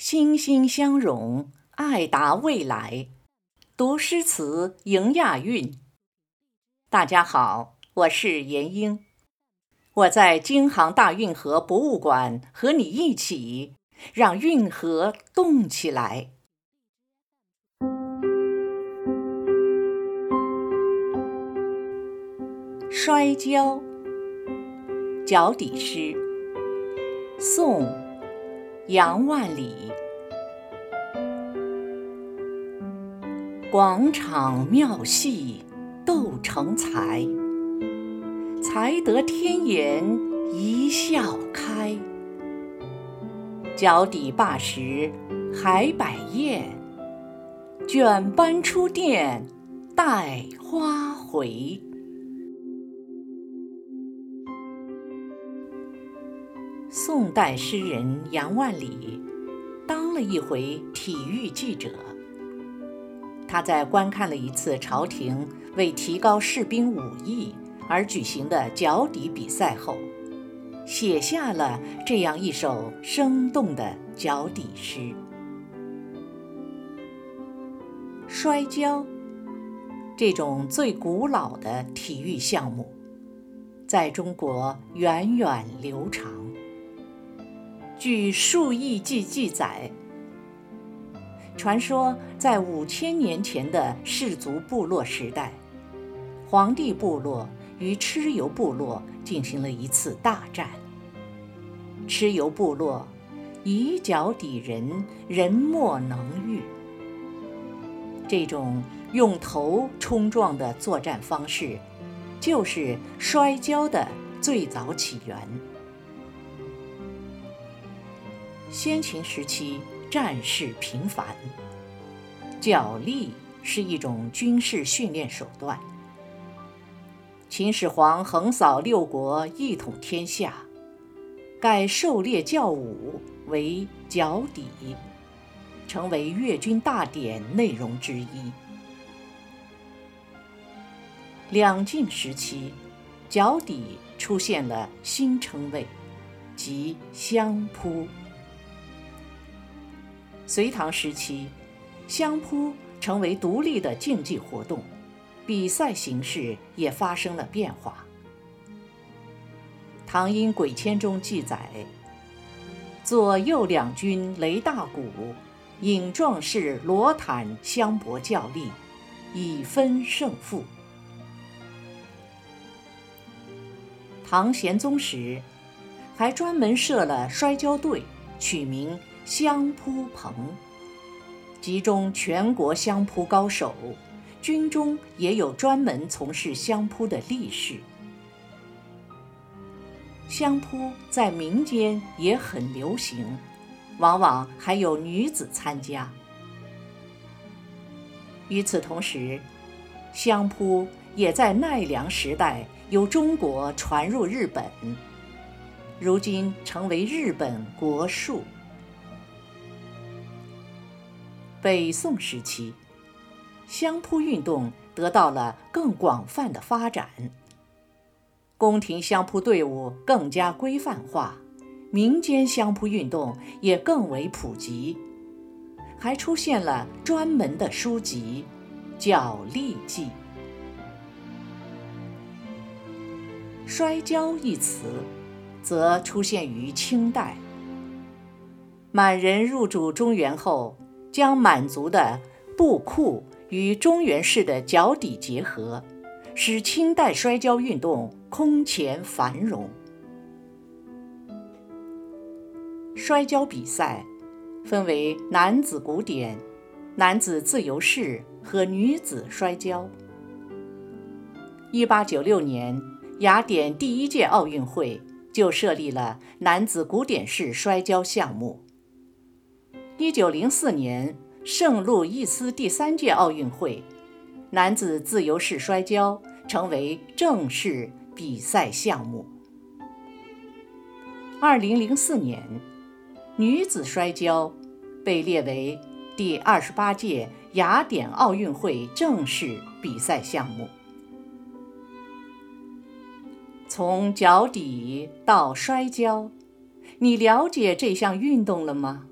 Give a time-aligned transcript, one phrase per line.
[0.00, 3.08] 心心相融，爱达未来。
[3.76, 5.78] 读诗词，迎亚运。
[6.88, 9.04] 大家好，我是闫英，
[9.92, 13.74] 我在京杭大运河博物馆和你一起，
[14.14, 16.30] 让运河动起来。
[22.90, 23.82] 摔跤，
[25.26, 26.16] 脚底诗，
[27.38, 27.86] 宋，
[28.90, 29.72] 杨万里。
[33.70, 35.60] 广场妙戏
[36.04, 37.24] 斗成才，
[38.60, 40.04] 才得天颜
[40.52, 41.96] 一笑开。
[43.76, 45.12] 脚底罢时
[45.54, 46.64] 还摆宴，
[47.86, 49.46] 卷班出殿
[49.94, 51.80] 带花回。
[57.20, 59.22] 宋代诗人杨万里
[59.86, 61.90] 当了一回体育记者。
[63.46, 67.54] 他在观看了一次朝廷为提高士兵武艺
[67.86, 69.98] 而举行的脚底比赛后，
[70.86, 75.12] 写下了这样一首生动的脚底诗。
[78.26, 79.04] 摔跤
[80.16, 82.90] 这种最古老的体育项目，
[83.86, 86.32] 在中国源远流长。
[88.00, 89.90] 据数亿记记载。
[91.54, 95.52] 传说，在五千年前的氏族部落时代，
[96.48, 97.46] 黄帝部落
[97.78, 100.70] 与蚩尤部落进行了一次大战。
[102.08, 103.06] 蚩尤部落
[103.64, 106.62] 以脚抵人，人莫能御。
[108.26, 111.78] 这种用头冲撞的作战方式，
[112.40, 114.08] 就是摔跤的
[114.40, 115.36] 最早起源。
[118.70, 119.80] 先秦时期。
[120.10, 121.24] 战事频繁，
[122.60, 123.30] 角力
[123.62, 125.78] 是一种军事训练手段。
[127.48, 130.52] 秦始皇横扫六国，一统天下，
[131.60, 134.66] 改狩猎教武为脚底，
[135.86, 138.50] 成为阅军大典内容之一。
[141.50, 142.74] 两晋时期，
[143.28, 145.86] 脚底出现了新称谓，
[146.56, 148.08] 即相扑。
[150.50, 151.46] 隋唐时期，
[152.08, 154.82] 相扑成为独立的竞技活动，
[155.46, 158.04] 比赛形式也发生了变化。
[160.08, 161.70] 《唐音鬼签》中记载，
[163.04, 165.08] 左右两军擂大鼓，
[165.82, 168.66] 引壮士罗坦相搏较力，
[169.32, 170.64] 以分胜负。
[174.28, 175.40] 唐玄宗时，
[176.16, 178.02] 还专门设了摔跤队，
[178.40, 178.98] 取名。
[179.30, 180.34] 相扑棚
[181.60, 183.72] 集中全国相扑高手，
[184.42, 187.76] 军中也有专门从事相扑的力士。
[190.28, 193.24] 相扑在民间也很流行，
[193.98, 196.10] 往往还有女子参加。
[198.48, 199.40] 与此同时，
[200.12, 204.64] 相扑也在奈良时代由中国传入日本，
[206.00, 208.42] 如今成为日本国术。
[211.62, 212.72] 北宋时期，
[213.66, 217.06] 相扑运动得到了更广泛的发展，
[218.56, 221.36] 宫廷相扑队伍更加规范化，
[221.90, 224.96] 民间相扑运动也更为普及，
[225.98, 228.46] 还出现了专门的书籍
[228.98, 230.04] 《叫力记》。
[233.66, 234.86] 摔跤一词，
[235.62, 237.36] 则出现于清代，
[238.92, 240.74] 满人入主中原后。
[241.12, 242.20] 将满族的
[242.56, 245.82] 布库与中原式的脚底结合，
[246.34, 249.68] 使清代摔跤运动空前繁荣。
[252.94, 254.04] 摔跤比赛
[254.64, 256.38] 分为男子古典、
[256.96, 259.88] 男子自由式和女子摔跤。
[261.72, 262.80] 一八九六年，
[263.20, 265.00] 雅典第一届奥运会
[265.32, 268.60] 就设立了男子古典式摔跤项目。
[270.00, 271.14] 一九零四年，
[271.44, 273.82] 圣路易斯第三届奥运会，
[274.48, 279.26] 男子自由式摔跤成为正式比赛项目。
[281.38, 282.42] 二零零四年，
[283.36, 284.50] 女子摔跤
[285.04, 285.78] 被列为
[286.16, 290.66] 第二十八届雅典奥运会正式比赛项目。
[293.68, 296.30] 从脚底到摔跤，
[297.00, 299.08] 你了解这项运动了吗？